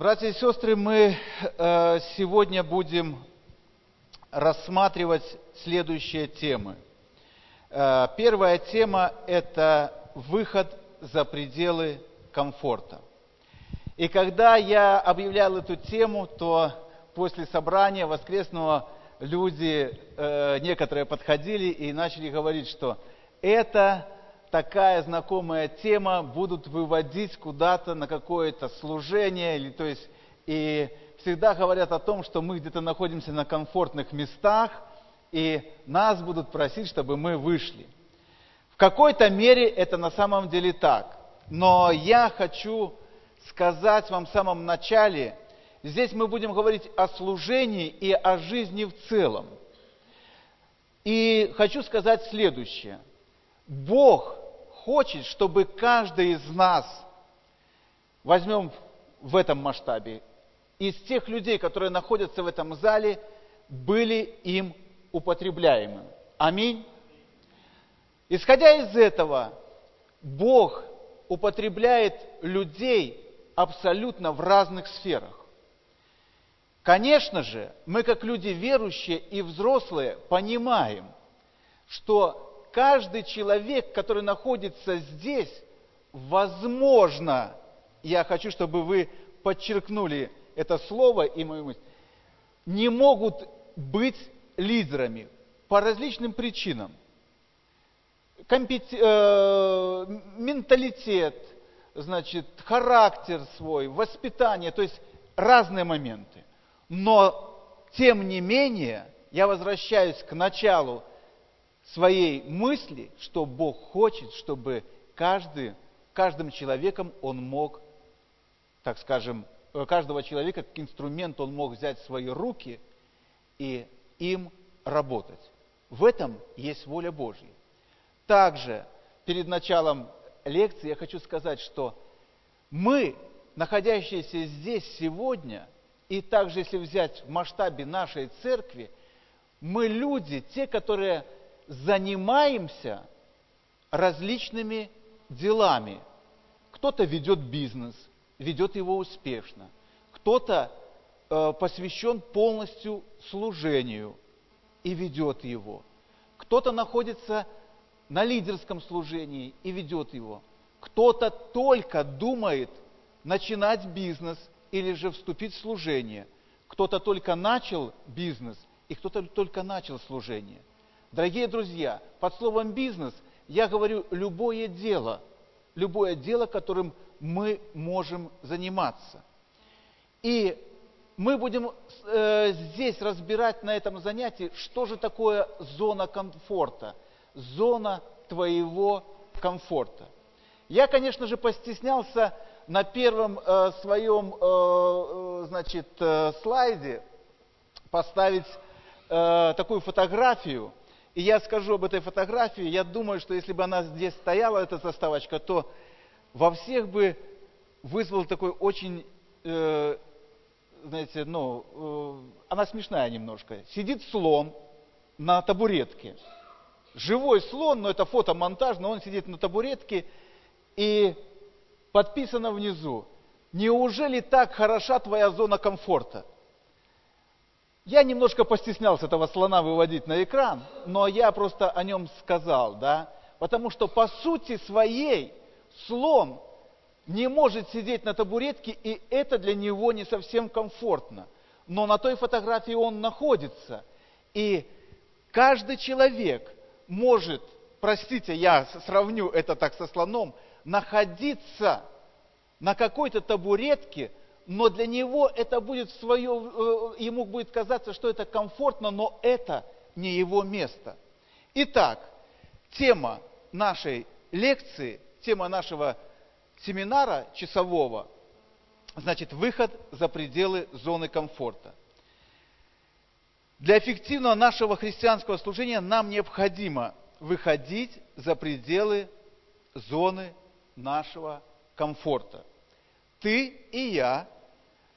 [0.00, 1.14] Братья и сестры, мы
[1.58, 3.22] э, сегодня будем
[4.30, 5.22] рассматривать
[5.62, 6.76] следующие темы.
[7.68, 12.00] Э, первая тема– это выход за пределы
[12.32, 13.02] комфорта.
[13.98, 16.72] И когда я объявлял эту тему, то
[17.14, 18.88] после собрания воскресного
[19.18, 22.96] люди, э, некоторые подходили и начали говорить, что
[23.42, 24.06] это
[24.50, 30.08] такая знакомая тема, будут выводить куда-то на какое-то служение, или, то есть,
[30.46, 30.88] и
[31.18, 34.70] всегда говорят о том, что мы где-то находимся на комфортных местах,
[35.32, 37.86] и нас будут просить, чтобы мы вышли.
[38.70, 41.16] В какой-то мере это на самом деле так.
[41.48, 42.94] Но я хочу
[43.48, 45.36] сказать вам в самом начале,
[45.82, 49.46] здесь мы будем говорить о служении и о жизни в целом.
[51.04, 53.00] И хочу сказать следующее.
[53.66, 54.39] Бог
[54.84, 56.86] хочет, чтобы каждый из нас,
[58.24, 58.72] возьмем
[59.20, 60.22] в этом масштабе,
[60.78, 63.20] из тех людей, которые находятся в этом зале,
[63.68, 64.74] были им
[65.12, 66.04] употребляемы.
[66.38, 66.86] Аминь.
[68.28, 69.52] Исходя из этого,
[70.22, 70.82] Бог
[71.28, 75.46] употребляет людей абсолютно в разных сферах.
[76.82, 81.12] Конечно же, мы как люди верующие и взрослые понимаем,
[81.88, 85.52] что каждый человек, который находится здесь,
[86.12, 87.54] возможно,
[88.02, 89.08] я хочу, чтобы вы
[89.42, 91.80] подчеркнули это слово и мою мысль,
[92.66, 94.16] не могут быть
[94.56, 95.28] лидерами
[95.68, 96.92] по различным причинам.
[98.46, 98.84] Компет...
[98.92, 101.36] Э, менталитет,
[101.94, 105.00] значит, характер свой, воспитание, то есть
[105.36, 106.44] разные моменты.
[106.88, 111.04] Но, тем не менее, я возвращаюсь к началу
[111.94, 115.74] своей мысли, что Бог хочет, чтобы каждый,
[116.12, 117.80] каждым человеком он мог,
[118.82, 122.80] так скажем, э, каждого человека как инструмент он мог взять в свои руки
[123.58, 123.86] и
[124.18, 124.52] им
[124.84, 125.40] работать.
[125.88, 127.50] В этом есть воля Божья.
[128.26, 128.86] Также
[129.24, 130.08] перед началом
[130.44, 131.98] лекции я хочу сказать, что
[132.70, 133.16] мы,
[133.56, 135.68] находящиеся здесь сегодня,
[136.08, 138.90] и также если взять в масштабе нашей церкви,
[139.60, 141.24] мы люди, те, которые
[141.70, 143.08] занимаемся
[143.92, 144.90] различными
[145.28, 146.00] делами.
[146.72, 147.94] Кто-то ведет бизнес,
[148.38, 149.70] ведет его успешно.
[150.10, 150.72] Кто-то
[151.30, 154.16] э, посвящен полностью служению
[154.82, 155.84] и ведет его.
[156.38, 157.46] Кто-то находится
[158.08, 160.42] на лидерском служении и ведет его.
[160.80, 162.70] Кто-то только думает
[163.22, 164.38] начинать бизнес
[164.72, 166.26] или же вступить в служение.
[166.66, 168.58] Кто-то только начал бизнес,
[168.88, 170.62] и кто-то только начал служение.
[171.12, 173.12] Дорогие друзья, под словом бизнес
[173.48, 175.20] я говорю любое дело,
[175.74, 179.20] любое дело, которым мы можем заниматься.
[180.22, 180.56] И
[181.16, 181.72] мы будем
[182.04, 186.94] э, здесь разбирать на этом занятии, что же такое зона комфорта,
[187.34, 189.02] зона твоего
[189.40, 190.04] комфорта.
[190.68, 192.32] Я, конечно же, постеснялся
[192.68, 197.02] на первом э, своем э, э, значит, э, слайде
[197.90, 198.46] поставить
[199.08, 200.72] э, такую фотографию–
[201.14, 204.78] и я скажу об этой фотографии, я думаю, что если бы она здесь стояла, эта
[204.78, 205.70] заставочка, то
[206.32, 207.16] во всех бы
[207.82, 209.04] вызвал такой очень,
[209.44, 209.96] э,
[210.84, 213.64] знаете, ну, э, она смешная немножко.
[213.70, 214.54] Сидит слон
[215.18, 216.16] на табуретке.
[216.94, 220.06] Живой слон, но это фотомонтаж, но он сидит на табуретке,
[220.76, 221.14] и
[221.92, 223.04] подписано внизу,
[223.52, 226.24] неужели так хороша твоя зона комфорта?
[227.90, 233.12] Я немножко постеснялся этого слона выводить на экран, но я просто о нем сказал, да,
[233.40, 235.34] потому что по сути своей
[235.88, 236.40] слон
[237.08, 241.26] не может сидеть на табуретке, и это для него не совсем комфортно.
[241.66, 243.82] Но на той фотографии он находится.
[244.34, 244.70] И
[245.32, 246.48] каждый человек
[246.86, 247.42] может,
[247.80, 251.82] простите, я сравню это так со слоном, находиться
[252.60, 254.12] на какой-то табуретке,
[254.46, 259.64] но для него это будет свое, э, ему будет казаться, что это комфортно, но это
[259.94, 260.96] не его место.
[261.54, 261.98] Итак,
[262.72, 263.20] тема
[263.52, 265.96] нашей лекции, тема нашего
[266.62, 268.08] семинара часового,
[268.96, 271.74] значит, выход за пределы зоны комфорта.
[273.58, 279.08] Для эффективного нашего христианского служения нам необходимо выходить за пределы
[279.74, 280.32] зоны
[280.76, 281.42] нашего
[281.74, 282.44] комфорта.
[283.20, 284.26] Ты и я,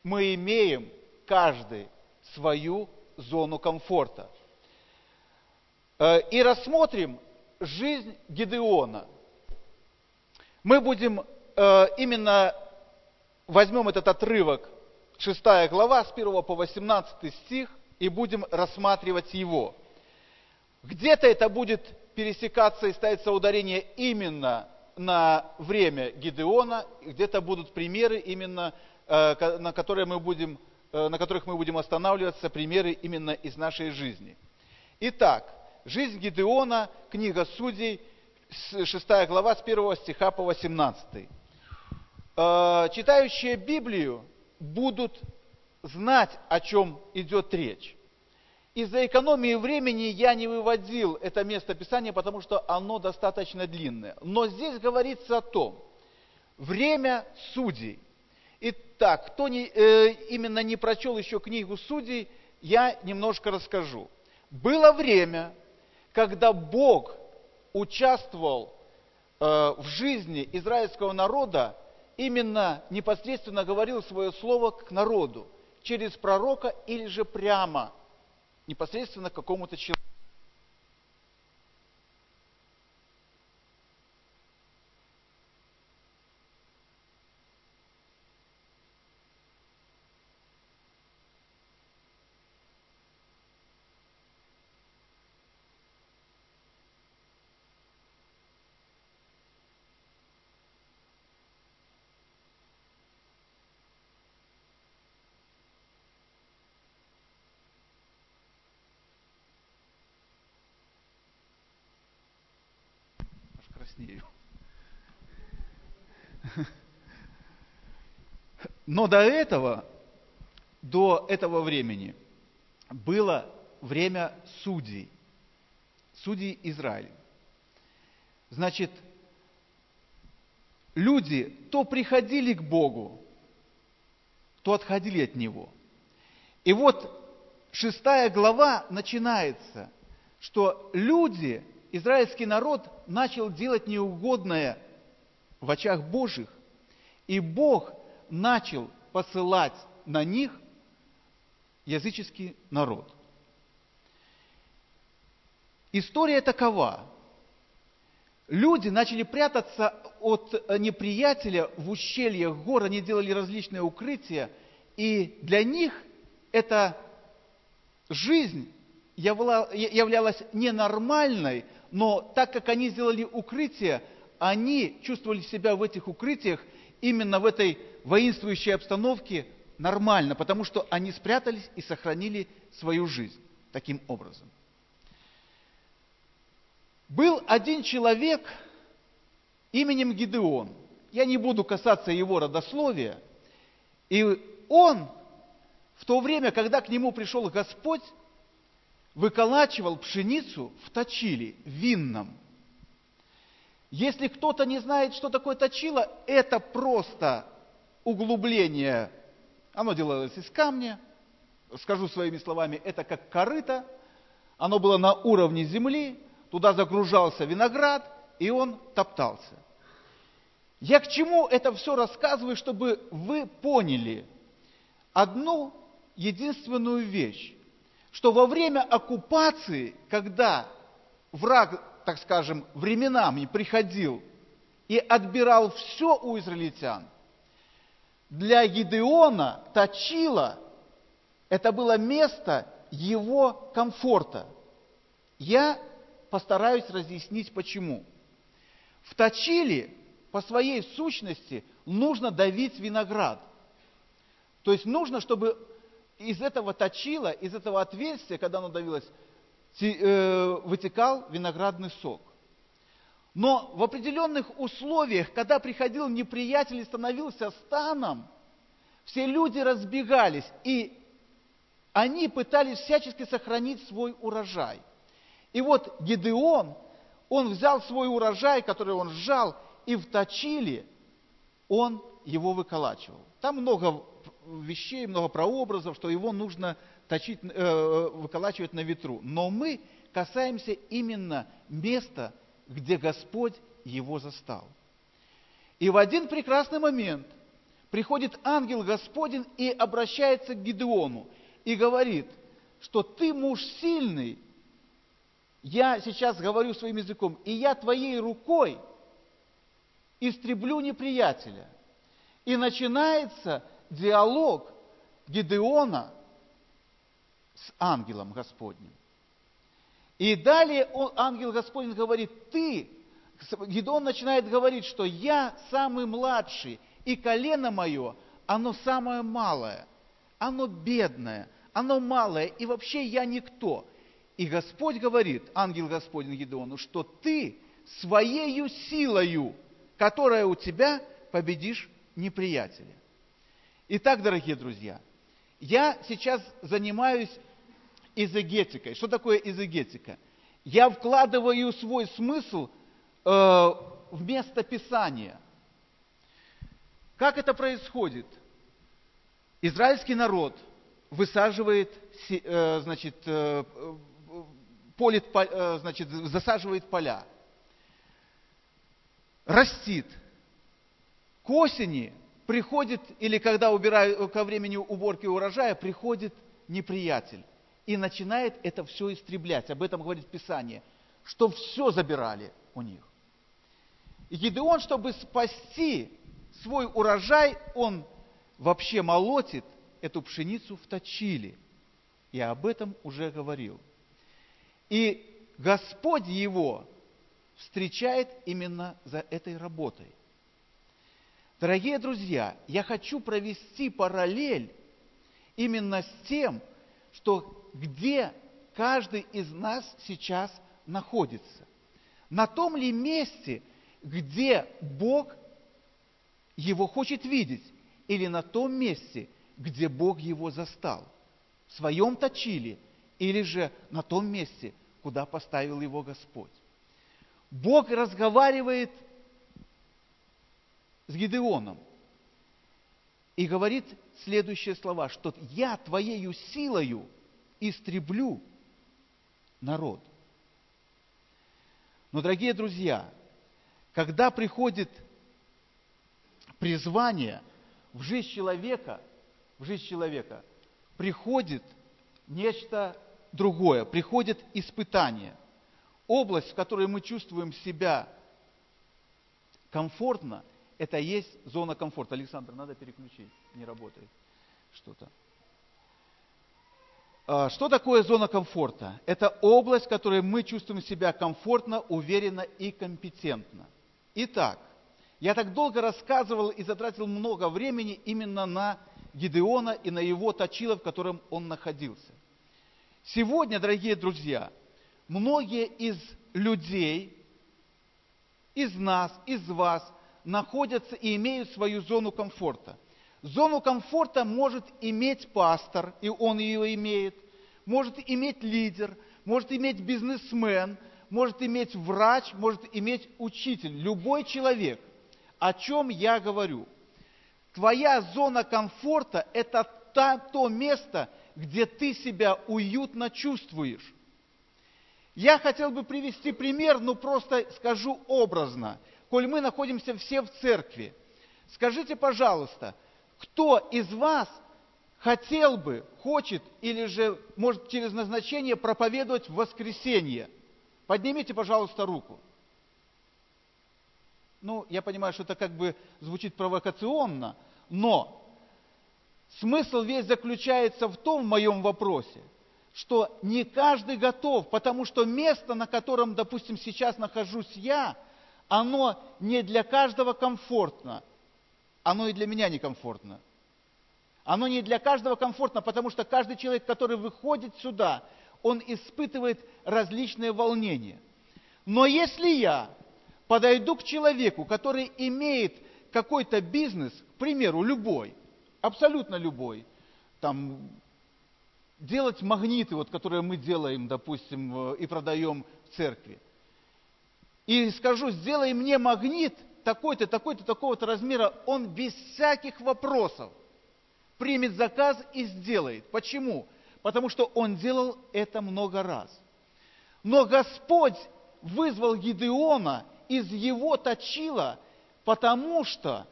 [0.03, 0.89] мы имеем
[1.25, 1.87] каждый
[2.33, 4.29] свою зону комфорта.
[5.99, 7.19] Э, и рассмотрим
[7.59, 9.07] жизнь Гедеона.
[10.63, 12.53] Мы будем э, именно,
[13.47, 14.69] возьмем этот отрывок
[15.17, 17.69] 6 глава, с 1 по 18 стих,
[17.99, 19.75] и будем рассматривать его.
[20.83, 21.81] Где-то это будет
[22.15, 24.67] пересекаться и ставиться ударение именно
[24.97, 28.73] на время Гидеона, где-то будут примеры именно,
[29.07, 30.59] на, которые мы будем,
[30.91, 34.37] э, на которых мы будем останавливаться, примеры именно из нашей жизни.
[34.99, 35.53] Итак,
[35.85, 38.01] жизнь Гидеона, книга Судей,
[38.49, 41.27] 6 глава, с 1 стиха по 18.
[42.35, 44.25] Э, читающие Библию
[44.59, 45.19] будут
[45.83, 47.95] знать, о чем идет речь.
[48.73, 54.15] Из-за экономии времени я не выводил это место Писания, потому что оно достаточно длинное.
[54.21, 55.83] Но здесь говорится о том,
[56.57, 57.99] время судей.
[58.65, 62.29] Итак, кто не, э, именно не прочел еще книгу судей,
[62.61, 64.09] я немножко расскажу.
[64.49, 65.53] Было время,
[66.13, 67.15] когда Бог
[67.73, 68.73] участвовал
[69.39, 71.77] э, в жизни израильского народа,
[72.15, 75.47] именно непосредственно говорил свое слово к народу,
[75.81, 77.91] через пророка или же прямо–
[78.67, 79.99] непосредственно к какому-то человеку.
[113.93, 114.23] Краснею.
[118.85, 119.85] Но до этого,
[120.81, 122.15] до этого времени
[122.89, 123.49] было
[123.81, 125.09] время судей,
[126.15, 127.11] судей Израиля.
[128.49, 128.91] Значит,
[130.95, 133.19] люди то приходили к Богу,
[134.61, 135.69] то отходили от Него.
[136.63, 137.09] И вот
[137.71, 139.89] шестая глава начинается,
[140.39, 141.63] что люди
[141.93, 144.77] израильский народ начал делать неугодное
[145.61, 146.49] в очах Божьих,
[147.27, 147.93] и Бог
[148.29, 149.75] начал посылать
[150.05, 150.51] на них
[151.85, 153.13] языческий народ.
[155.91, 157.05] История такова.
[158.47, 164.49] Люди начали прятаться от неприятеля в ущельях гор, они делали различные укрытия,
[164.97, 165.93] и для них
[166.51, 166.97] эта
[168.09, 168.71] жизнь
[169.15, 174.01] являлась ненормальной, но так как они сделали укрытие,
[174.39, 176.59] они чувствовали себя в этих укрытиях
[177.01, 179.45] именно в этой воинствующей обстановке
[179.77, 182.47] нормально, потому что они спрятались и сохранили
[182.79, 183.39] свою жизнь
[183.71, 184.49] таким образом.
[187.09, 188.41] Был один человек
[189.71, 190.69] именем Гидеон.
[191.11, 193.19] Я не буду касаться его родословия.
[194.09, 194.23] И
[194.67, 195.09] он
[195.97, 198.01] в то время, когда к нему пришел Господь,
[199.15, 202.37] выколачивал пшеницу в точиле винном.
[203.91, 207.45] Если кто-то не знает, что такое точило, это просто
[208.03, 209.11] углубление.
[209.73, 210.99] Оно делалось из камня.
[211.81, 213.85] Скажу своими словами, это как корыто.
[214.57, 216.19] Оно было на уровне земли.
[216.49, 218.07] Туда загружался виноград,
[218.39, 219.55] и он топтался.
[220.79, 224.25] Я к чему это все рассказываю, чтобы вы поняли
[225.13, 225.73] одну
[226.15, 227.53] единственную вещь
[228.13, 230.67] что во время оккупации, когда
[231.31, 234.21] враг, так скажем, временами приходил
[234.87, 237.09] и отбирал все у израильтян,
[238.29, 240.59] для Гидеона Точила
[241.49, 244.47] это было место его комфорта.
[245.39, 245.79] Я
[246.29, 248.03] постараюсь разъяснить почему.
[249.03, 249.91] В Точиле
[250.31, 253.39] по своей сущности нужно давить виноград.
[254.61, 255.57] То есть нужно, чтобы
[256.29, 259.07] из этого точила, из этого отверстия, когда оно давилось,
[259.81, 262.21] э, вытекал виноградный сок.
[263.33, 268.27] Но в определенных условиях, когда приходил неприятель и становился станом,
[269.05, 270.99] все люди разбегались, и
[271.91, 274.81] они пытались всячески сохранить свой урожай.
[275.51, 276.75] И вот Гедеон,
[277.29, 280.85] он взял свой урожай, который он сжал, и в точиле
[281.67, 283.19] он его выколачивал.
[283.41, 284.03] Там много
[284.47, 289.19] вещей, много прообразов, что его нужно точить, э, выколачивать на ветру.
[289.23, 289.79] Но мы
[290.13, 292.33] касаемся именно места,
[292.67, 294.67] где Господь его застал.
[295.79, 297.27] И в один прекрасный момент
[297.91, 301.27] приходит ангел Господень и обращается к Гидеону
[301.65, 302.27] и говорит,
[302.79, 304.39] что ты муж сильный,
[305.61, 308.77] я сейчас говорю своим языком, и я твоей рукой
[310.19, 311.67] истреблю неприятеля.
[312.45, 314.71] И начинается диалог
[315.27, 316.11] Гидеона
[317.55, 318.91] с ангелом Господним.
[320.17, 322.89] И далее он, ангел Господень говорит, ты,
[323.67, 329.87] Гедеон начинает говорить, что я самый младший, и колено мое, оно самое малое,
[330.37, 333.85] оно бедное, оно малое, и вообще я никто.
[334.37, 337.59] И Господь говорит, ангел Господень Гедеону, что ты
[337.99, 339.53] своею силою,
[339.97, 342.95] которая у тебя, победишь неприятеля.
[343.89, 345.01] Итак, дорогие друзья,
[345.59, 347.29] я сейчас занимаюсь
[348.15, 348.95] изогетикой.
[348.95, 350.17] Что такое изогетика?
[350.63, 352.69] Я вкладываю свой смысл
[353.25, 355.37] э, в место Писания.
[357.17, 358.25] Как это происходит?
[359.61, 360.57] Израильский народ
[361.09, 361.91] высаживает,
[362.29, 363.65] э, значит, э,
[364.95, 367.25] полит, э, значит, засаживает поля,
[369.45, 370.07] растит.
[371.43, 372.13] К осени
[372.45, 376.33] приходит, или когда убираю, ко времени уборки урожая, приходит
[376.67, 377.43] неприятель
[377.85, 379.69] и начинает это все истреблять.
[379.69, 380.81] Об этом говорит Писание,
[381.23, 383.01] что все забирали у них.
[384.29, 386.09] И Гидеон, чтобы спасти
[386.61, 388.05] свой урожай, он
[388.57, 389.65] вообще молотит
[390.01, 391.57] эту пшеницу в точили.
[392.31, 393.79] Я об этом уже говорил.
[394.89, 396.87] И Господь его
[397.55, 400.13] встречает именно за этой работой.
[401.63, 404.69] Дорогие друзья, я хочу провести параллель
[405.55, 406.59] именно с тем,
[407.13, 408.33] что где
[408.75, 410.51] каждый из нас сейчас
[410.85, 411.65] находится.
[412.29, 413.63] На том ли месте,
[414.01, 415.33] где Бог
[416.57, 417.63] его хочет видеть,
[418.09, 421.07] или на том месте, где Бог его застал,
[421.67, 422.77] в своем точиле,
[423.19, 426.51] или же на том месте, куда поставил его Господь.
[427.49, 428.91] Бог разговаривает
[431.07, 431.79] с Гидеоном
[433.35, 433.85] и говорит
[434.23, 437.07] следующие слова, что «я твоею силою
[437.59, 438.41] истреблю
[439.61, 440.01] народ».
[442.11, 443.11] Но, дорогие друзья,
[443.91, 444.89] когда приходит
[446.59, 447.41] призвание
[447.91, 449.01] в жизнь человека,
[449.57, 450.43] в жизнь человека
[450.95, 451.63] приходит
[452.27, 452.95] нечто
[453.31, 455.35] другое, приходит испытание.
[456.07, 458.07] Область, в которой мы чувствуем себя
[459.71, 460.43] комфортно,
[460.77, 462.15] это есть зона комфорта.
[462.15, 464.09] Александр, надо переключить, не работает
[464.73, 465.09] что-то.
[467.25, 468.99] А, что такое зона комфорта?
[469.05, 473.65] Это область, в которой мы чувствуем себя комфортно, уверенно и компетентно.
[474.15, 474.59] Итак,
[475.19, 478.77] я так долго рассказывал и затратил много времени именно на
[479.13, 482.11] Гидеона и на его точило, в котором он находился.
[483.03, 484.51] Сегодня, дорогие друзья,
[485.07, 485.97] многие из
[486.33, 487.17] людей,
[488.55, 489.89] из нас, из вас
[490.23, 492.77] находятся и имеют свою зону комфорта.
[493.21, 497.15] Зону комфорта может иметь пастор, и он ее имеет,
[497.65, 500.77] может иметь лидер, может иметь бизнесмен,
[501.09, 504.79] может иметь врач, может иметь учитель, любой человек–
[505.43, 506.65] о чем я говорю?
[507.51, 513.93] Твоя зона комфорта– это та, то место, где ты себя уютно чувствуешь.
[515.15, 518.79] Я хотел бы привести пример, но просто скажу образно.
[519.09, 520.95] Коль мы находимся все в церкви,
[521.49, 522.73] скажите, пожалуйста,
[523.19, 524.27] кто из вас
[524.97, 530.29] хотел бы, хочет или же может через назначение проповедовать в воскресенье?
[530.87, 532.19] Поднимите, пожалуйста, руку.
[534.41, 537.37] Ну, я понимаю, что это как бы звучит провокационно,
[537.69, 538.19] но
[539.39, 542.21] смысл весь заключается в том, в моем вопросе,
[542.73, 547.95] что не каждый готов, потому что место, на котором, допустим, сейчас нахожусь я,
[548.47, 551.03] оно не для каждого комфортно,
[551.83, 553.21] оно и для меня некомфортно.
[554.25, 558.03] Оно не для каждого комфортно, потому что каждый человек, который выходит сюда,
[558.41, 560.99] он испытывает различные волнения.
[561.65, 562.69] Но если я
[563.27, 565.55] подойду к человеку, который имеет
[565.91, 568.15] какой-то бизнес, к примеру, любой,
[568.61, 569.65] абсолютно любой,
[570.19, 570.69] там,
[571.79, 576.19] делать магниты, вот, которые мы делаем, допустим, и продаем в церкви,
[577.45, 583.31] и скажу, сделай мне магнит такой-то, такой-то, такого-то размера, он без всяких вопросов
[584.17, 585.89] примет заказ и сделает.
[585.91, 586.47] Почему?
[586.81, 589.09] Потому что он делал это много раз.
[590.03, 590.97] Но Господь
[591.41, 594.59] вызвал Гидеона из его точила,
[595.03, 596.07] потому что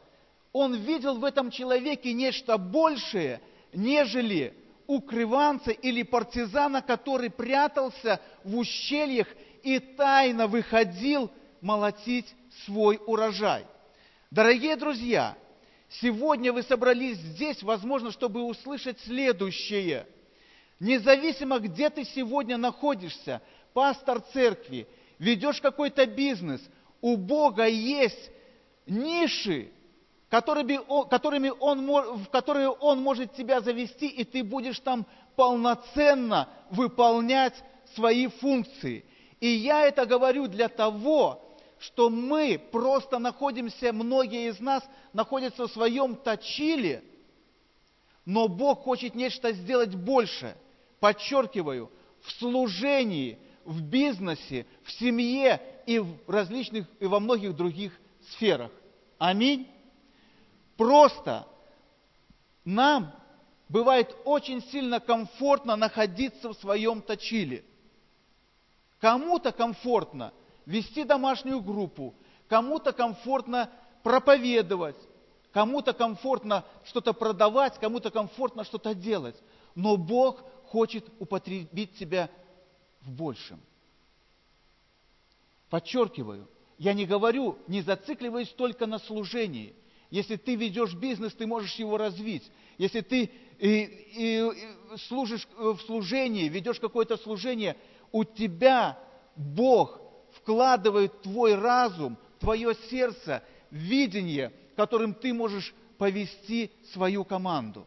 [0.52, 3.40] он видел в этом человеке нечто большее,
[3.72, 4.54] нежели
[4.86, 9.28] укрыванца или партизана, который прятался в ущельях
[9.62, 12.34] и тайно выходил молотить
[12.64, 13.64] свой урожай.
[14.30, 15.36] Дорогие друзья,
[16.00, 20.06] Сегодня вы собрались здесь, возможно, чтобы услышать следующее.
[20.80, 23.42] Независимо, где ты сегодня находишься,
[23.74, 24.86] пастор церкви,
[25.18, 26.62] ведешь какой-то бизнес,
[27.02, 28.30] у Бога есть
[28.86, 29.70] ниши,
[30.32, 31.86] которыми он,
[32.22, 35.04] в которые Он может тебя завести, и ты будешь там
[35.36, 37.52] полноценно выполнять
[37.94, 39.04] свои функции.
[39.40, 41.38] И я это говорю для того,
[41.78, 47.04] что мы просто находимся, многие из нас находятся в своем точиле,
[48.24, 50.56] но Бог хочет нечто сделать больше.
[50.98, 51.90] Подчеркиваю,
[52.22, 53.36] в служении,
[53.66, 57.92] в бизнесе, в семье и в различных, и во многих других
[58.30, 58.70] сферах.
[59.18, 59.68] Аминь.
[60.76, 61.46] Просто
[62.64, 63.12] нам
[63.68, 67.64] бывает очень сильно комфортно находиться в своем точиле.
[69.00, 70.32] Кому-то комфортно
[70.66, 72.14] вести домашнюю группу,
[72.48, 73.70] кому-то комфортно
[74.02, 74.96] проповедовать,
[75.52, 79.36] кому-то комфортно что-то продавать, кому-то комфортно что-то делать.
[79.74, 82.30] Но Бог хочет употребить тебя
[83.00, 83.60] в большем.
[85.68, 86.48] Подчеркиваю,
[86.78, 89.74] я не говорю, не зацикливаясь только на служении.
[90.12, 92.42] Если ты ведешь бизнес, ты можешь его развить.
[92.76, 97.78] Если ты и, и, служишь в служении, ведешь какое-то служение,
[98.12, 98.98] у тебя
[99.34, 99.98] Бог
[100.34, 107.86] вкладывает твой разум, твое сердце, видение, которым ты можешь повести свою команду.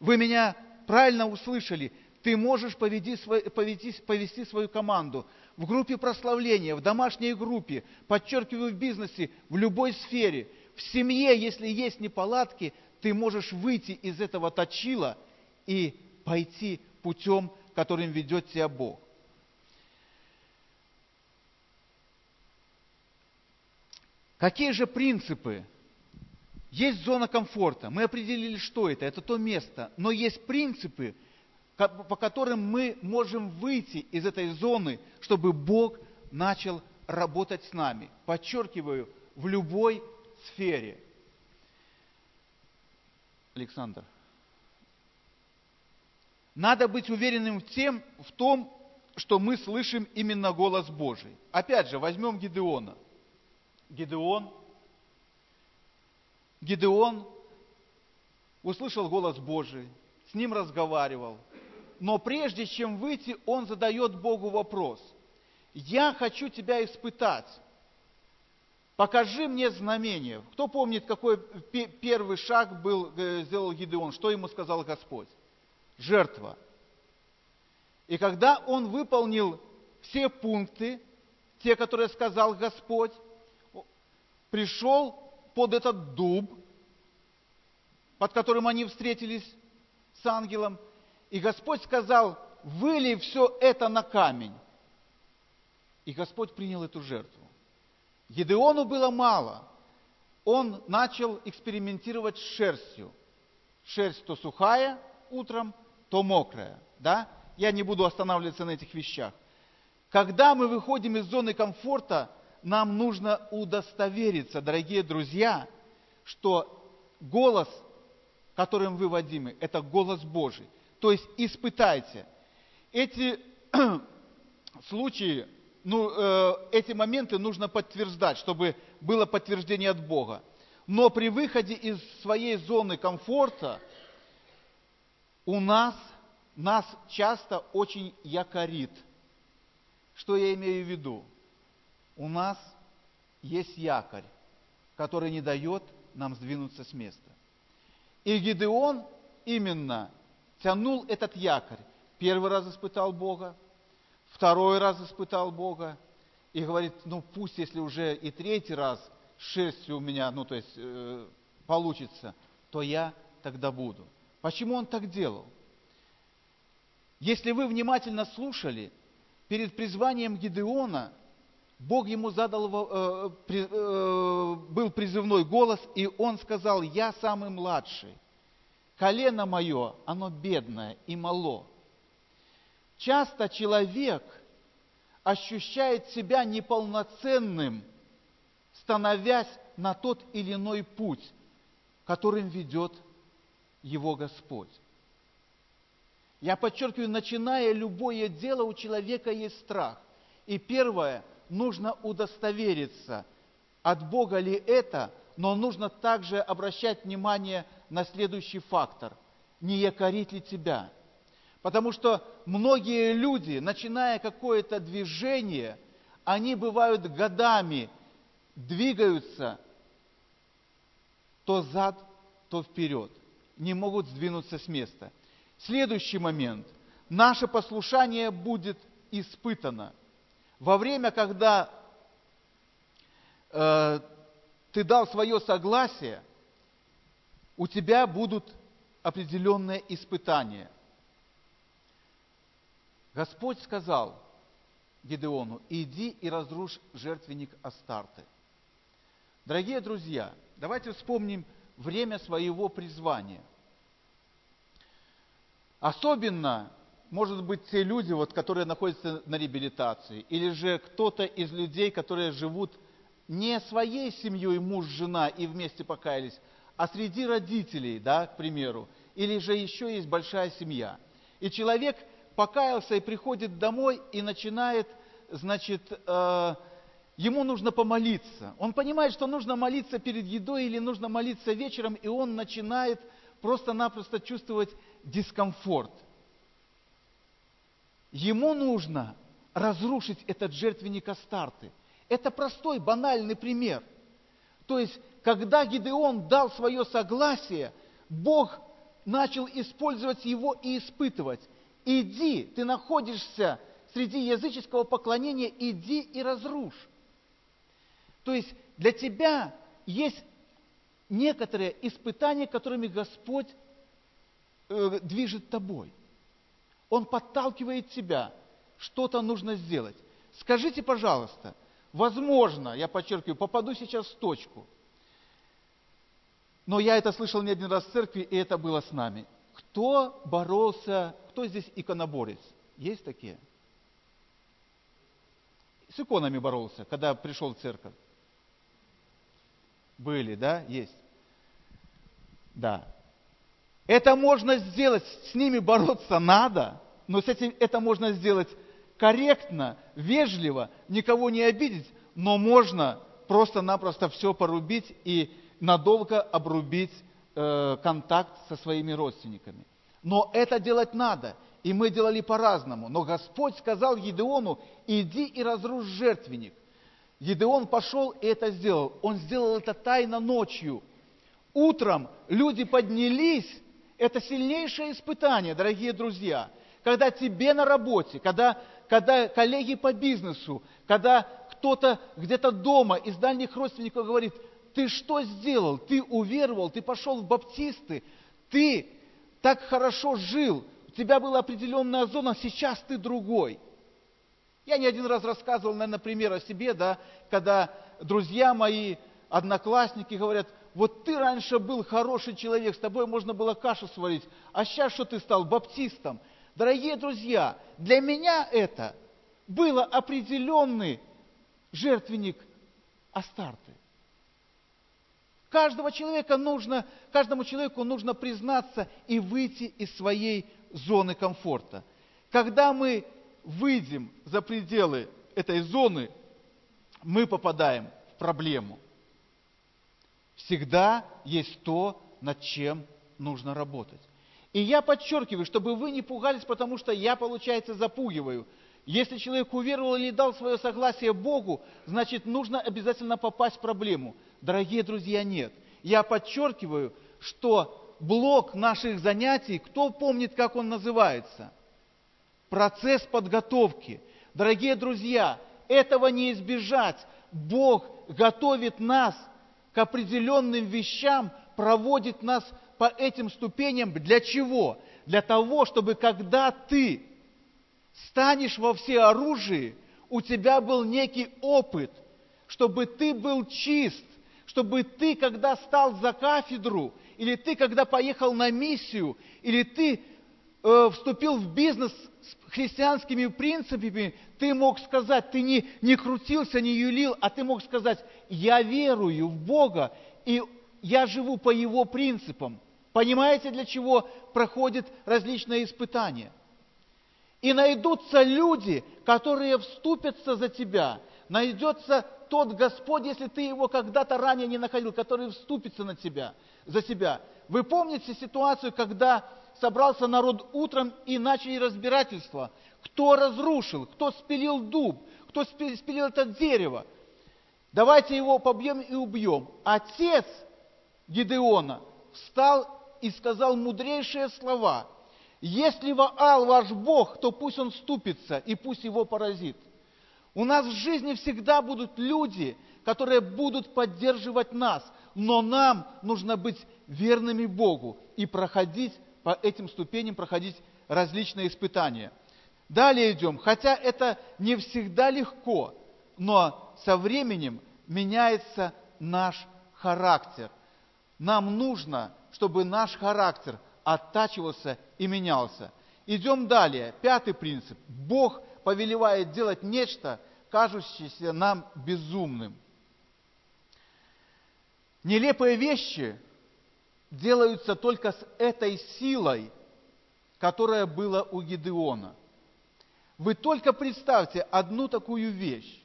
[0.00, 0.54] Вы меня
[0.86, 1.92] правильно услышали.
[2.22, 3.16] Ты можешь повести,
[3.48, 5.26] повести, повести свою команду
[5.60, 10.48] в группе прославления, в домашней группе, подчеркиваю, в бизнесе, в любой сфере.
[10.74, 15.18] В семье, если есть неполадки, ты можешь выйти из этого точила
[15.66, 19.00] и пойти путем, которым ведет тебя Бог.
[24.38, 25.66] Какие же принципы?
[26.70, 27.90] Есть зона комфорта.
[27.90, 29.04] Мы определили, что это.
[29.04, 29.92] Это то место.
[29.98, 31.14] Но есть принципы,
[31.88, 35.98] по которым мы можем выйти из этой зоны, чтобы Бог
[36.30, 38.10] начал работать с нами.
[38.26, 40.02] Подчеркиваю, в любой
[40.46, 40.98] сфере.
[43.54, 44.04] Александр.
[46.54, 48.72] Надо быть уверенным в, тем, в том,
[49.16, 51.34] что мы слышим именно голос Божий.
[51.52, 52.96] Опять же, возьмем Гидеона–
[53.90, 54.48] Гидеон,
[56.60, 57.26] Гидеон
[58.62, 59.88] услышал голос Божий,
[60.30, 61.38] с ним разговаривал.
[62.00, 65.00] Но прежде чем выйти, он задает Богу вопрос.
[65.74, 67.46] Я хочу тебя испытать.
[68.96, 70.42] Покажи мне знамение.
[70.52, 71.38] Кто помнит, какой
[72.00, 74.12] первый шаг был, э, сделал Гидеон?
[74.12, 75.28] Что ему сказал Господь?
[75.98, 76.56] Жертва.
[78.08, 79.60] И когда он выполнил
[80.00, 81.00] все пункты,
[81.58, 83.12] те, которые сказал Господь,
[84.50, 85.12] пришел
[85.54, 86.50] под этот дуб,
[88.16, 89.44] под которым они встретились
[90.22, 90.78] с ангелом,
[91.30, 94.54] и Господь сказал, вылей все это на камень.
[96.04, 97.46] И Господь принял эту жертву.
[98.28, 99.62] Едеону было мало.
[100.44, 103.12] Он начал экспериментировать с шерстью.
[103.84, 104.98] Шерсть то сухая
[105.30, 105.74] утром,
[106.08, 106.78] то мокрая.
[106.98, 107.28] Да?
[107.56, 109.32] Я не буду останавливаться на этих вещах.
[110.08, 112.30] Когда мы выходим из зоны комфорта,
[112.62, 115.68] нам нужно удостовериться, дорогие друзья,
[116.24, 116.84] что
[117.20, 117.68] голос,
[118.54, 120.66] которым вы водимы, это голос Божий.
[121.00, 122.26] То есть испытайте.
[122.92, 123.40] Эти
[124.88, 125.46] случаи,
[125.82, 130.42] ну, э, эти моменты нужно подтверждать, чтобы было подтверждение от Бога.
[130.86, 133.80] Но при выходе из своей зоны комфорта
[135.44, 135.94] у нас,
[136.56, 138.90] нас часто очень якорит.
[140.14, 141.24] Что я имею в виду?
[142.20, 142.58] у нас
[143.40, 144.24] есть якорь,
[144.94, 145.82] который не дает
[146.12, 147.30] нам сдвинуться с места.
[148.24, 149.06] И Гидеон
[149.46, 150.10] именно
[150.62, 151.78] тянул этот якорь.
[152.18, 153.56] Первый раз испытал Бога,
[154.28, 155.98] второй раз испытал Бога,
[156.52, 159.00] и говорит, ну пусть, если уже и третий раз
[159.38, 161.26] шерстью у меня, ну то есть э,
[161.66, 162.34] получится,
[162.70, 164.06] то я тогда буду.
[164.40, 165.46] Почему он так делал?
[167.20, 168.92] Если вы внимательно слушали,
[169.48, 171.12] перед призванием Гидеона
[171.78, 178.14] Бог ему задал, э, э, был призывной голос, и он сказал, я самый младший.
[179.00, 181.64] Колено мое, оно бедное и мало.
[182.98, 184.22] Часто человек
[185.24, 187.82] ощущает себя неполноценным,
[188.74, 191.32] становясь на тот или иной путь,
[192.04, 192.92] которым ведет
[193.80, 194.68] его Господь.
[196.42, 199.98] Я подчеркиваю, начиная любое дело, у человека есть страх.
[200.44, 203.24] И первое– нужно удостовериться,
[203.82, 209.16] от Бога ли это, но нужно также обращать внимание на следующий фактор.
[209.60, 210.90] Не якорит ли тебя?
[211.60, 215.78] Потому что многие люди, начиная какое-то движение,
[216.24, 217.90] они бывают годами,
[218.54, 219.60] двигаются
[221.44, 221.98] то зад,
[222.48, 223.10] то вперед,
[223.56, 225.12] не могут сдвинуться с места.
[225.58, 226.66] Следующий момент.
[227.08, 228.78] Наше послушание будет
[229.10, 229.92] испытано.
[230.58, 231.68] Во время, когда
[233.50, 234.00] э,
[234.72, 236.22] ты дал свое согласие,
[237.60, 238.54] у тебя будут
[239.02, 240.70] определенные испытания.
[243.12, 244.18] Господь сказал
[245.02, 248.22] Гидеону, иди и разрушь жертвенник Астарты.
[249.44, 251.44] Дорогие друзья, давайте вспомним
[251.76, 253.42] время своего призвания.
[255.80, 256.72] Особенно,
[257.10, 262.32] может быть, те люди, вот, которые находятся на реабилитации, или же кто-то из людей, которые
[262.32, 262.72] живут
[263.28, 266.40] не своей семьей, муж, жена и вместе покаялись,
[266.80, 270.98] а среди родителей, да, к примеру, или же еще есть большая семья.
[271.38, 271.94] И человек
[272.34, 274.88] покаялся и приходит домой и начинает,
[275.30, 276.54] значит, э,
[277.18, 278.54] ему нужно помолиться.
[278.56, 282.98] Он понимает, что нужно молиться перед едой или нужно молиться вечером, и он начинает
[283.42, 284.70] просто-напросто чувствовать
[285.04, 285.92] дискомфорт.
[288.10, 289.16] Ему нужно
[289.52, 291.72] разрушить этот жертвенник Астарты–
[292.08, 293.82] это простой, банальный пример.
[294.66, 297.72] То есть, когда Гидеон дал свое согласие,
[298.08, 298.58] Бог
[299.04, 301.40] начал использовать его и испытывать.
[301.84, 303.60] Иди, ты находишься
[303.92, 306.88] среди языческого поклонения, иди и разрушь.
[308.24, 309.54] То есть для тебя
[309.86, 310.22] есть
[311.08, 313.48] некоторые испытания, которыми Господь
[314.68, 315.92] э, движет тобой.
[316.88, 318.32] Он подталкивает тебя,
[318.78, 319.96] что-то нужно сделать.
[320.32, 321.54] Скажите, пожалуйста,
[321.92, 324.66] Возможно, я подчеркиваю, попаду сейчас в точку.
[326.66, 329.26] Но я это слышал не один раз в церкви, и это было с нами.
[329.54, 332.38] Кто боролся, кто здесь иконоборец?
[332.76, 333.38] Есть такие?
[335.94, 337.92] С иконами боролся, когда пришел в церковь.
[339.98, 340.62] Были, да?
[340.68, 340.96] Есть.
[342.54, 342.86] Да.
[343.86, 348.48] Это можно сделать, с ними бороться надо, но с этим это можно сделать
[348.96, 356.92] корректно, вежливо, никого не обидеть, но можно просто-напросто все порубить и надолго обрубить
[357.34, 359.64] э, контакт со своими родственниками.
[360.02, 362.88] Но это делать надо, и мы делали по-разному.
[362.88, 366.54] Но Господь сказал Едеону, иди и разрушь жертвенник.
[367.18, 368.94] Едеон пошел и это сделал.
[369.02, 370.82] Он сделал это тайно ночью.
[371.52, 373.46] Утром люди поднялись.
[373.98, 376.48] Это сильнейшее испытание, дорогие друзья.
[376.82, 378.56] Когда тебе на работе, когда
[378.90, 384.34] когда коллеги по бизнесу, когда кто-то где-то дома из дальних родственников говорит,
[384.74, 385.78] ты что сделал?
[385.78, 388.02] Ты уверовал, ты пошел в баптисты,
[388.50, 388.86] ты
[389.40, 393.58] так хорошо жил, у тебя была определенная зона, сейчас ты другой.
[394.66, 396.98] Я не один раз рассказывал, наверное, пример о себе, да,
[397.30, 398.96] когда друзья мои,
[399.28, 404.64] одноклассники говорят, вот ты раньше был хороший человек, с тобой можно было кашу сварить, а
[404.64, 406.20] сейчас что ты стал баптистом?
[406.54, 408.94] Дорогие друзья, для меня это
[409.46, 411.00] было определенный
[411.72, 412.36] жертвенник
[413.12, 413.79] Астарты.
[415.50, 421.84] Каждого человека нужно, каждому человеку нужно признаться и выйти из своей зоны комфорта.
[422.30, 423.04] Когда мы
[423.42, 426.08] выйдем за пределы этой зоны,
[427.02, 428.78] мы попадаем в проблему.
[430.36, 432.86] Всегда есть то, над чем
[433.18, 434.00] нужно работать.
[434.52, 438.46] И я подчеркиваю, чтобы вы не пугались, потому что я, получается, запугиваю.
[438.86, 444.14] Если человек уверовал или дал свое согласие Богу, значит, нужно обязательно попасть в проблему.
[444.40, 445.52] Дорогие друзья, нет.
[445.82, 451.52] Я подчеркиваю, что блок наших занятий, кто помнит, как он называется?
[452.48, 454.00] Процесс подготовки.
[454.34, 456.96] Дорогие друзья, этого не избежать.
[457.32, 459.14] Бог готовит нас
[459.72, 462.44] к определенным вещам, проводит нас
[462.78, 464.78] по этим ступеням для чего?
[465.06, 467.02] Для того, чтобы когда ты
[468.08, 469.76] станешь во всеоружии,
[470.08, 471.90] у тебя был некий опыт,
[472.46, 474.04] чтобы ты был чист,
[474.50, 480.02] чтобы ты, когда стал за кафедру, или ты, когда поехал на миссию, или ты
[480.64, 486.72] э, вступил в бизнес с христианскими принципами, ты мог сказать, ты не, не крутился, не
[486.72, 489.92] юлил, а ты мог сказать, я верую в Бога,
[490.26, 490.42] и
[490.82, 492.60] я живу по Его принципам.
[492.92, 496.32] Понимаете, для чего проходят различные испытания?
[497.40, 501.00] И найдутся люди, которые вступятся за тебя.
[501.28, 506.80] Найдется тот Господь, если ты его когда-то ранее не находил, который вступится на тебя, за
[506.82, 507.20] себя.
[507.48, 509.28] Вы помните ситуацию, когда
[509.60, 512.52] собрался народ утром и начали разбирательство?
[512.84, 516.86] Кто разрушил, кто спилил дуб, кто спилил это дерево?
[517.72, 519.50] Давайте его побьем и убьем.
[519.64, 520.24] Отец
[521.08, 521.80] Гидеона
[522.12, 522.66] встал
[523.00, 524.86] и сказал мудрейшие слова.
[525.40, 529.56] Если Ваал ваш Бог, то пусть он ступится и пусть его поразит.
[530.34, 536.58] У нас в жизни всегда будут люди, которые будут поддерживать нас, но нам нужно быть
[536.86, 540.56] верными Богу и проходить по этим ступеням, проходить
[540.88, 542.12] различные испытания.
[542.68, 545.74] Далее идем, хотя это не всегда легко,
[546.16, 550.50] но со временем меняется наш характер.
[551.18, 555.72] Нам нужно, чтобы наш характер оттачивался и менялся.
[556.06, 556.94] Идем далее.
[557.02, 557.78] Пятый принцип.
[557.88, 560.20] Бог повелевает делать нечто,
[560.50, 562.56] кажущееся нам безумным.
[565.02, 566.18] Нелепые вещи
[567.10, 569.50] делаются только с этой силой,
[570.38, 572.14] которая была у Гидеона.
[573.18, 575.82] Вы только представьте одну такую вещь,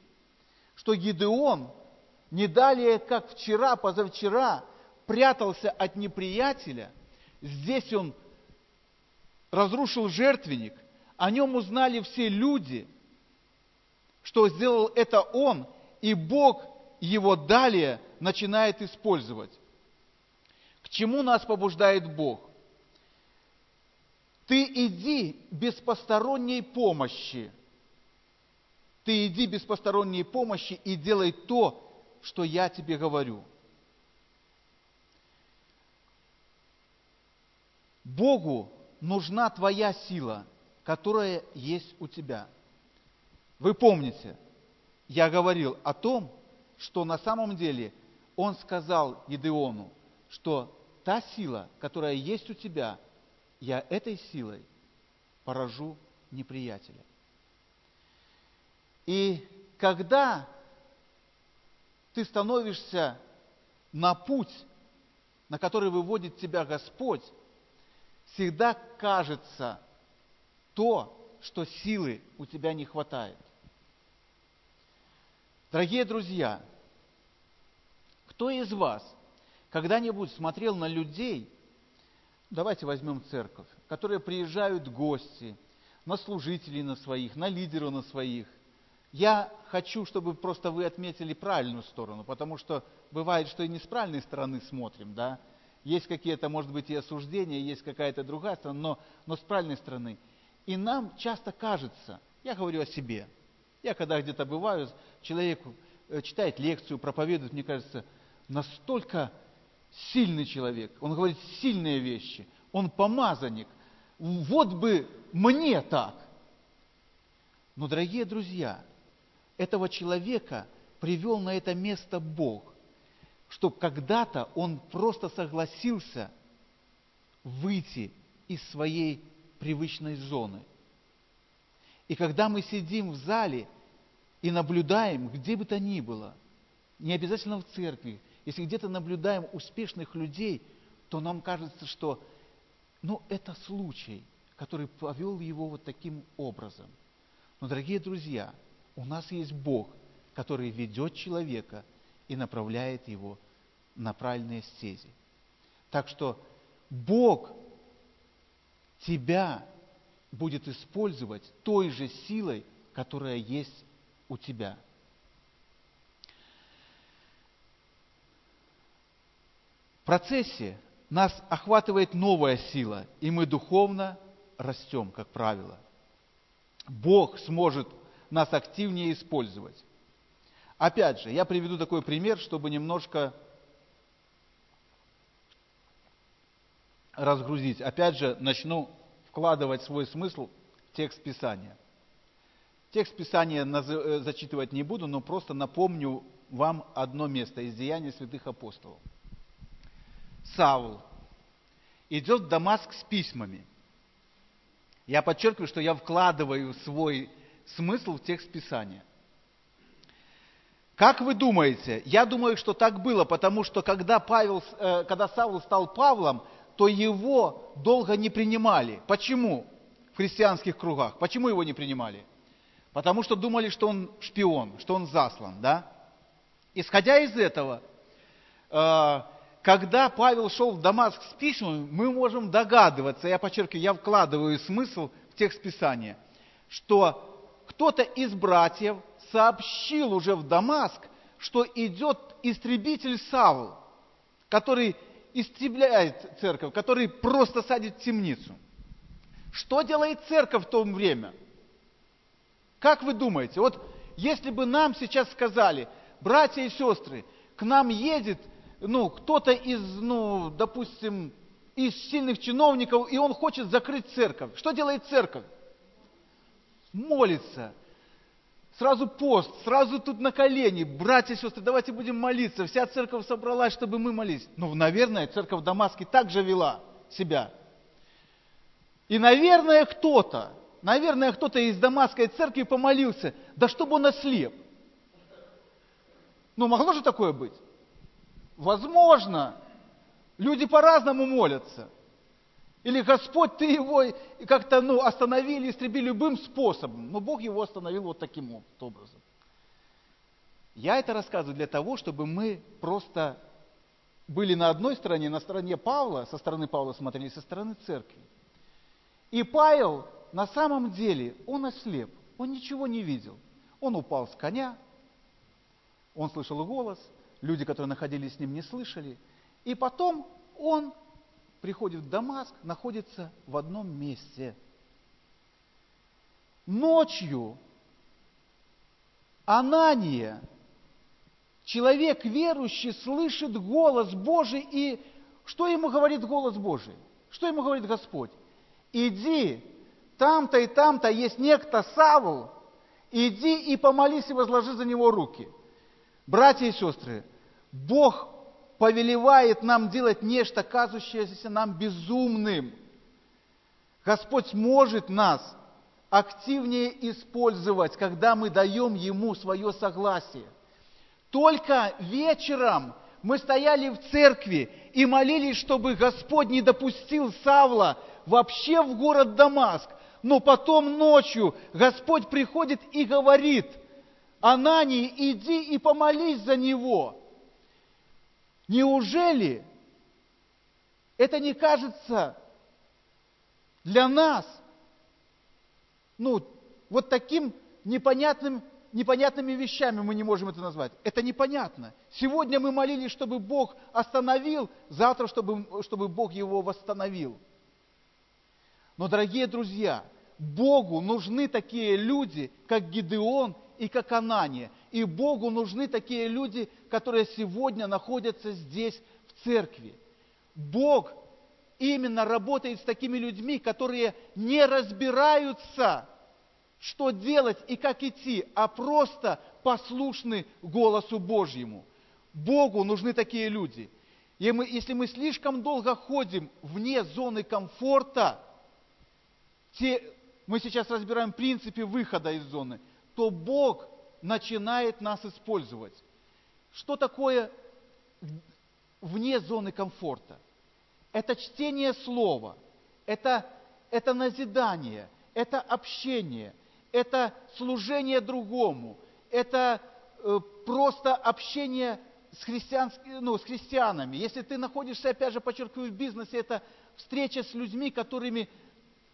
[0.74, 1.70] что Гидеон
[2.30, 4.64] не далее, как вчера, позавчера,
[5.06, 6.90] прятался от неприятеля,
[7.40, 8.14] здесь он
[9.50, 10.74] разрушил жертвенник,
[11.16, 12.86] о нем узнали все люди,
[14.22, 15.66] что сделал это он,
[16.00, 16.62] и Бог
[17.00, 19.50] его далее начинает использовать.
[20.82, 22.40] К чему нас побуждает Бог?
[24.46, 27.50] Ты иди без посторонней помощи.
[29.04, 31.82] Ты иди без посторонней помощи и делай то,
[32.22, 33.42] что я тебе говорю.
[38.04, 40.46] Богу нужна твоя сила,
[40.86, 42.46] которая есть у тебя.
[43.58, 44.38] Вы помните,
[45.08, 46.30] я говорил о том,
[46.78, 47.92] что на самом деле
[48.36, 49.92] он сказал Гидеону,
[50.28, 50.72] что
[51.02, 53.00] та сила, которая есть у тебя,
[53.58, 54.62] я этой силой
[55.44, 55.96] поражу
[56.30, 57.04] неприятеля.
[59.06, 59.44] И
[59.78, 60.48] когда
[62.14, 63.18] ты становишься
[63.90, 64.54] на путь,
[65.48, 67.24] на который выводит тебя Господь,
[68.26, 69.80] всегда кажется
[70.76, 73.38] то, что силы у тебя не хватает.
[75.72, 76.62] Дорогие друзья,
[78.26, 79.02] кто из вас
[79.70, 81.50] когда-нибудь смотрел на людей,
[82.50, 85.56] давайте возьмем церковь, которые приезжают гости,
[86.04, 88.46] на служителей на своих, на лидеров на своих.
[89.12, 93.86] Я хочу, чтобы просто вы отметили правильную сторону, потому что бывает, что и не с
[93.86, 95.40] правильной стороны смотрим, да,
[95.84, 100.18] есть какие-то, может быть, и осуждения, есть какая-то другая сторона, но, но с правильной стороны.
[100.66, 103.28] И нам часто кажется, я говорю о себе,
[103.82, 104.88] я когда где-то бываю,
[105.22, 105.60] человек
[106.08, 108.04] э, читает лекцию, проповедует, мне кажется,
[108.48, 109.32] настолько
[110.12, 113.68] сильный человек, он говорит сильные вещи, он помазанник,
[114.18, 116.14] вот бы мне так.
[117.76, 118.84] Но, дорогие друзья,
[119.56, 120.66] этого человека
[121.00, 122.76] привел на это место Бог
[123.48, 126.30] что когда-то он просто согласился
[127.44, 128.12] выйти
[128.48, 129.24] из своей
[129.58, 130.62] привычной зоны.
[132.08, 133.68] И когда мы сидим в зале
[134.42, 136.34] и наблюдаем, где бы то ни было,
[136.98, 140.62] не обязательно в церкви, если где-то наблюдаем успешных людей,
[141.08, 142.22] то нам кажется, что
[143.02, 144.24] ну, это случай,
[144.56, 146.86] который повел его вот таким образом.
[147.60, 148.54] Но, дорогие друзья,
[148.94, 149.88] у нас есть Бог,
[150.34, 151.84] который ведет человека–
[152.28, 153.38] и направляет его
[153.94, 155.08] на правильные стези.
[155.90, 156.40] Так что
[156.90, 157.52] Бог
[159.00, 159.66] тебя
[160.32, 163.84] будет использовать той же силой, которая есть
[164.28, 164.78] у тебя.
[170.02, 170.78] В процессе
[171.10, 174.18] нас охватывает новая сила, и мы духовно
[174.56, 175.78] растем, как правило.
[176.88, 177.88] Бог сможет
[178.30, 179.76] нас активнее использовать.
[180.78, 183.34] Опять же, я приведу такой пример, чтобы немножко
[187.16, 187.80] разгрузить.
[187.80, 188.90] Опять же, начну
[189.28, 190.48] вкладывать свой смысл
[190.90, 191.76] в текст Писания.
[192.90, 198.46] Текст Писания э, зачитывать не буду, но просто напомню вам одно место из Деяний святых
[198.46, 198.98] апостолов.
[200.54, 201.00] Саул
[202.08, 203.66] идет в Дамаск с письмами.
[205.06, 207.28] Я подчеркиваю, что я вкладываю свой
[207.76, 209.02] смысл в текст Писания–
[210.96, 212.02] как вы думаете?
[212.06, 216.42] Я думаю, что так было, потому что когда, Павел, э, когда Савл стал Павлом,
[216.76, 219.00] то его долго не принимали.
[219.06, 219.66] Почему?
[220.12, 221.18] В христианских кругах.
[221.18, 222.24] Почему его не принимали?
[222.92, 225.86] Потому что думали, что он шпион, что он заслан, да?
[226.74, 227.82] Исходя из этого,
[228.70, 229.20] э,
[229.62, 235.10] когда Павел шел в Дамаск с письмами, мы можем догадываться, я подчеркиваю, я вкладываю смысл
[235.32, 236.16] в текст Писания,
[236.68, 237.22] что
[237.66, 238.96] кто-то из братьев
[239.32, 241.00] сообщил уже в Дамаск,
[241.38, 243.76] что идет истребитель Савл,
[244.48, 244.96] который
[245.40, 248.54] истребляет церковь, который просто садит в темницу.
[249.52, 251.32] Что делает церковь в то время?
[252.78, 253.60] Как вы думаете?
[253.60, 253.80] Вот
[254.16, 255.88] если бы нам сейчас сказали,
[256.20, 257.24] братья и сестры,
[257.56, 258.38] к нам едет
[258.80, 261.32] ну, кто-то из, ну, допустим,
[261.74, 264.56] из сильных чиновников, и он хочет закрыть церковь.
[264.56, 265.44] Что делает церковь?
[266.92, 267.72] Молится.
[268.78, 270.84] Сразу пост, сразу тут на колени.
[270.84, 272.66] Братья и сестры, давайте будем молиться.
[272.66, 274.46] Вся церковь собралась, чтобы мы молились.
[274.56, 277.50] Ну, наверное, церковь в Дамаске также вела себя.
[279.08, 284.52] И, наверное, кто-то, наверное, кто-то из Дамасской церкви помолился, да чтобы он ослеп.
[286.54, 287.54] Ну, могло же такое быть?
[288.58, 289.56] Возможно.
[290.36, 291.88] Люди по-разному молятся.
[292.86, 294.04] Или Господь, ты его
[294.46, 297.10] как-то ну, остановили, истребили любым способом.
[297.10, 299.20] Но Бог его остановил вот таким вот образом.
[300.76, 303.38] Я это рассказываю для того, чтобы мы просто
[304.28, 308.22] были на одной стороне, на стороне Павла, со стороны Павла смотрели, со стороны церкви.
[309.32, 313.36] И Павел на самом деле, он ослеп, он ничего не видел.
[313.80, 314.78] Он упал с коня,
[316.14, 317.00] он слышал голос,
[317.40, 319.18] люди, которые находились с ним, не слышали.
[319.64, 320.24] И потом
[320.56, 320.94] он
[321.66, 324.54] приходит в Дамаск, находится в одном месте.
[326.64, 327.58] Ночью
[329.44, 330.40] Анания,
[331.64, 335.04] человек верующий, слышит голос Божий, и
[335.44, 336.94] что ему говорит голос Божий?
[337.30, 338.30] Что ему говорит Господь?
[338.92, 339.60] Иди,
[340.18, 342.52] там-то и там-то есть некто Савл,
[343.10, 345.48] иди и помолись и возложи за него руки.
[346.28, 347.24] Братья и сестры,
[347.72, 348.28] Бог
[348.78, 352.72] повелевает нам делать нечто, казущееся нам безумным.
[354.04, 355.40] Господь может нас
[356.10, 360.46] активнее использовать, когда мы даем Ему свое согласие.
[361.30, 368.96] Только вечером мы стояли в церкви и молились, чтобы Господь не допустил Савла вообще в
[368.96, 369.88] город Дамаск.
[370.22, 373.66] Но потом ночью Господь приходит и говорит,
[374.40, 377.16] Анании, иди и помолись за него.
[378.68, 379.64] Неужели
[381.16, 382.36] это не кажется
[383.84, 384.44] для нас,
[386.18, 386.42] ну,
[386.88, 390.92] вот таким непонятным, непонятными вещами мы не можем это назвать.
[391.04, 391.94] Это непонятно.
[392.10, 397.38] Сегодня мы молились, чтобы Бог остановил, завтра, чтобы, чтобы Бог его восстановил.
[398.96, 400.04] Но, дорогие друзья,
[400.38, 404.70] Богу нужны такие люди, как Гидеон и как Анания.
[404.96, 409.94] И Богу нужны такие люди, которые сегодня находятся здесь, в церкви.
[410.54, 411.12] Бог
[411.78, 416.08] именно работает с такими людьми, которые не разбираются,
[416.78, 421.84] что делать и как идти, а просто послушны голосу Божьему.
[422.32, 423.90] Богу нужны такие люди.
[424.38, 428.40] И мы, если мы слишком долго ходим вне зоны комфорта,
[429.72, 430.02] те,
[430.46, 432.80] мы сейчас разбираем принципы выхода из зоны,
[433.14, 433.90] то Бог
[434.22, 435.94] начинает нас использовать.
[436.72, 437.50] Что такое
[439.00, 440.38] вне зоны комфорта?
[441.12, 442.56] Это чтение слова,
[443.06, 443.46] это,
[443.90, 446.54] это назидание, это общение,
[446.92, 448.98] это служение другому,
[449.30, 449.80] это
[450.18, 451.98] э, просто общение
[452.32, 454.16] с, христианскими, ну, с христианами.
[454.16, 456.62] Если ты находишься, опять же, подчеркиваю, в бизнесе, это
[456.96, 458.50] встреча с людьми, которыми,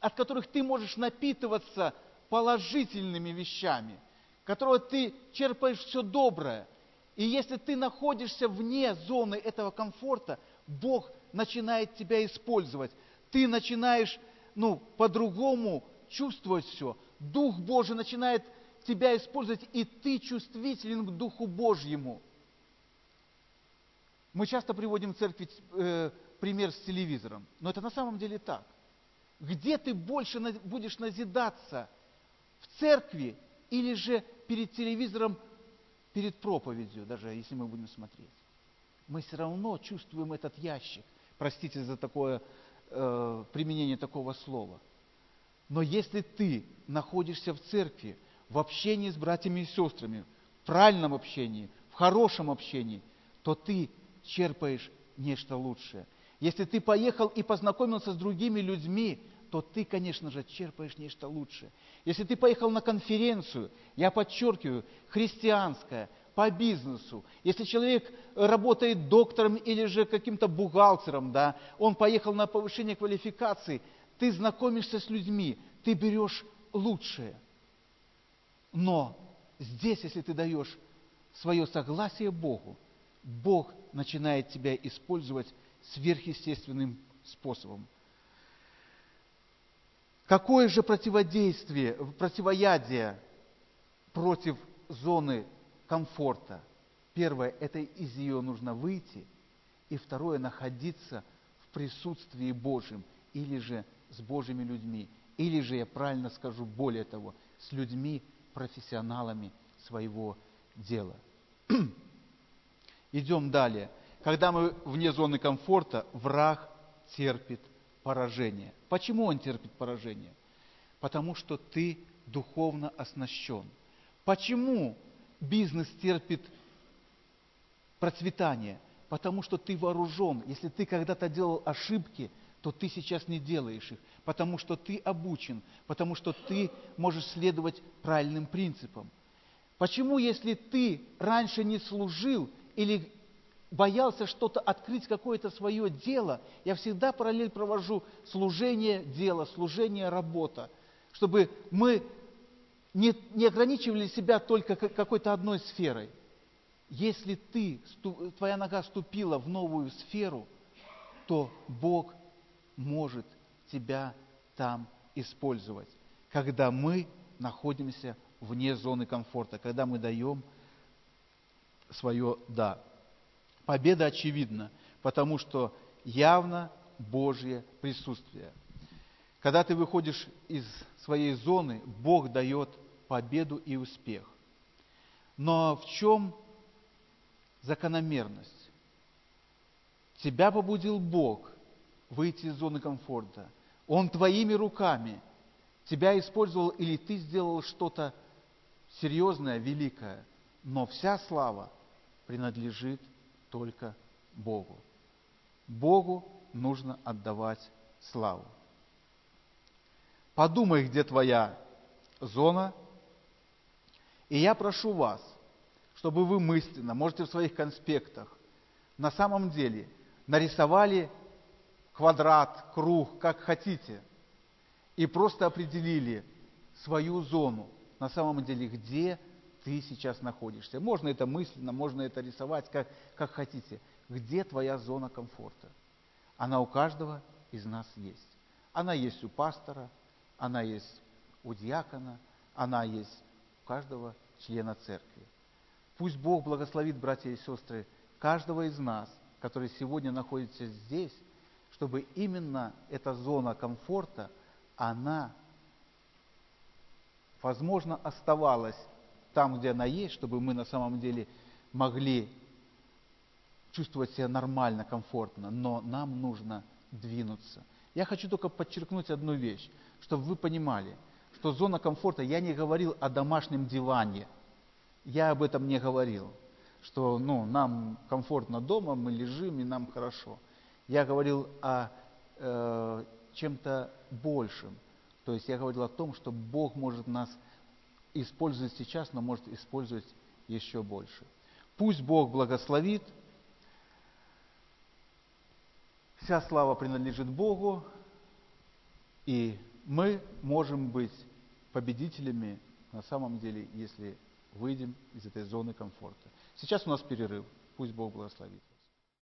[0.01, 1.95] от которых ты можешь напитываться
[2.29, 4.01] положительными вещами–
[4.45, 6.69] которого ты черпаешь все доброе.
[7.17, 12.91] И если ты находишься вне зоны этого комфорта, Бог начинает тебя использовать.
[13.31, 14.19] Ты начинаешь
[14.55, 16.97] ну, по-другому чувствовать все.
[17.19, 18.43] Дух Божий начинает
[18.85, 22.21] тебя использовать, и ты чувствителен к Духу Божьему.
[24.33, 28.67] Мы часто приводим в церкви э, пример с телевизором, но это на самом деле так.
[29.39, 31.89] Где ты больше будешь назидаться?
[32.61, 33.37] В церкви
[33.73, 35.39] или же перед телевизором,
[36.13, 38.29] перед проповедью, даже если мы будем смотреть.
[39.09, 41.05] Мы все равно чувствуем этот ящик.
[41.39, 42.43] Простите за такое
[42.91, 44.79] э, применение такого слова.
[45.71, 48.19] Но если ты находишься в церкви,
[48.51, 50.27] в общении с братьями и сестрами,
[50.63, 53.01] в правильном общении, в хорошем общении,
[53.43, 53.89] то ты
[54.23, 56.07] черпаешь нечто лучшее.
[56.41, 59.19] Если ты поехал и познакомился с другими людьми,
[59.53, 61.71] то ты, конечно же, черпаешь нечто лучшее.
[62.07, 67.23] Если ты поехал на конференцию, я подчеркиваю, христианская, по бизнесу.
[67.45, 73.83] Если человек работает доктором или же каким-то бухгалтером, да, он поехал на повышение квалификации,
[74.19, 77.39] ты знакомишься с людьми, ты берешь лучшее.
[78.73, 79.19] Но
[79.59, 80.79] здесь, если ты даешь
[81.35, 82.79] свое согласие Богу,
[83.23, 87.87] Бог начинает тебя использовать сверхъестественным способом.
[90.27, 93.19] Какое же противодействие, противоядие
[94.13, 94.57] против
[94.89, 95.47] зоны
[95.87, 96.63] комфорта?
[97.15, 99.27] Первое, это из нее нужно выйти.
[99.91, 101.23] И второе, находиться
[101.61, 103.05] в присутствии Божьем
[103.35, 105.09] или же с Божьими людьми.
[105.37, 108.23] Или же, я правильно скажу, более того, с людьми,
[108.55, 109.53] профессионалами
[109.87, 110.39] своего
[110.77, 111.17] дела.
[113.13, 113.91] Идем далее.
[114.23, 116.71] Когда мы вне зоны комфорта, враг
[117.17, 117.61] терпит
[118.03, 118.73] поражение.
[118.89, 120.35] Почему он терпит поражение?
[121.01, 123.65] Потому что ты духовно оснащен.
[124.25, 124.97] Почему
[125.41, 126.43] бизнес терпит
[127.99, 128.79] процветание?
[129.09, 130.43] Потому что ты вооружен.
[130.47, 132.31] Если ты когда-то делал ошибки,
[132.63, 137.83] то ты сейчас не делаешь их, потому что ты обучен, потому что ты можешь следовать
[138.03, 139.11] правильным принципам.
[139.79, 143.13] Почему, если ты раньше не служил или
[143.73, 150.71] боялся что-то открыть, какое-то свое дело, я всегда параллель провожу служение дело, служение работа,
[151.13, 152.07] чтобы мы
[152.95, 156.11] не, не ограничивали себя только какой-то одной сферой.
[156.89, 157.81] Если ты,
[158.37, 160.47] твоя нога ступила в новую сферу,
[161.27, 162.15] то Бог
[162.77, 163.27] может
[163.71, 164.15] тебя
[164.55, 165.89] там использовать,
[166.31, 167.09] когда мы
[167.39, 170.43] находимся вне зоны комфорта, когда мы даем
[171.91, 172.83] свое «да».
[173.67, 174.71] Победа очевидна,
[175.03, 178.53] потому что явно Божье присутствие.
[179.41, 180.65] Когда ты выходишь из
[181.05, 182.69] своей зоны, Бог дает
[183.09, 184.29] победу и успех.
[185.37, 186.35] Но в чем
[187.63, 188.71] закономерность?
[190.19, 191.51] Тебя побудил Бог
[192.11, 193.51] выйти из зоны комфорта.
[193.89, 195.21] Он твоими руками
[195.87, 198.15] тебя использовал или ты сделал что-то
[199.01, 200.25] серьезное, великое.
[200.63, 201.73] Но вся слава
[202.27, 203.01] принадлежит
[203.53, 203.95] только
[204.33, 204.83] Богу.
[205.69, 207.61] Богу нужно отдавать
[208.01, 208.47] славу.
[210.35, 211.59] Подумай, где твоя
[212.19, 212.73] зона.
[214.31, 215.23] И я прошу вас,
[215.97, 218.39] чтобы вы мысленно, можете в своих конспектах,
[218.97, 219.87] на самом деле
[220.27, 221.11] нарисовали
[221.93, 224.01] квадрат, круг, как хотите,
[224.97, 226.25] и просто определили
[226.85, 227.69] свою зону,
[228.01, 229.21] на самом деле, где
[229.65, 230.81] ты сейчас находишься.
[230.81, 233.81] Можно это мысленно, можно это рисовать, как, как хотите.
[234.09, 235.69] Где твоя зона комфорта?
[236.37, 238.29] Она у каждого из нас есть.
[238.73, 239.89] Она есть у пастора,
[240.39, 241.01] она есть
[241.45, 242.19] у диакона,
[242.55, 243.23] она есть
[243.63, 245.23] у каждого члена церкви.
[245.99, 247.87] Пусть Бог благословит, братья и сестры,
[248.19, 249.09] каждого из нас,
[249.41, 251.15] который сегодня находится здесь,
[251.73, 254.31] чтобы именно эта зона комфорта,
[254.77, 255.33] она,
[257.41, 258.77] возможно, оставалась
[259.33, 261.27] там, где она есть, чтобы мы на самом деле
[261.73, 262.29] могли
[263.73, 267.65] чувствовать себя нормально, комфортно, но нам нужно двинуться.
[267.95, 269.71] Я хочу только подчеркнуть одну вещь,
[270.01, 270.97] чтобы вы понимали,
[271.35, 274.27] что зона комфорта, я не говорил о домашнем диване,
[275.05, 276.31] я об этом не говорил,
[276.83, 280.39] что ну, нам комфортно дома, мы лежим и нам хорошо.
[280.87, 281.89] Я говорил о
[282.37, 283.05] э,
[283.35, 284.77] чем-то большем,
[285.25, 287.31] то есть я говорил о том, что Бог может нас
[288.15, 290.07] использует сейчас, но может использовать
[290.49, 291.27] еще больше.
[291.77, 293.03] Пусть Бог благословит.
[296.17, 297.85] Вся слава принадлежит Богу,
[299.27, 301.13] и мы можем быть
[301.73, 302.61] победителями
[302.93, 304.17] на самом деле, если
[304.53, 306.31] выйдем из этой зоны комфорта.
[306.57, 307.45] Сейчас у нас перерыв.
[307.77, 308.63] Пусть Бог благословит.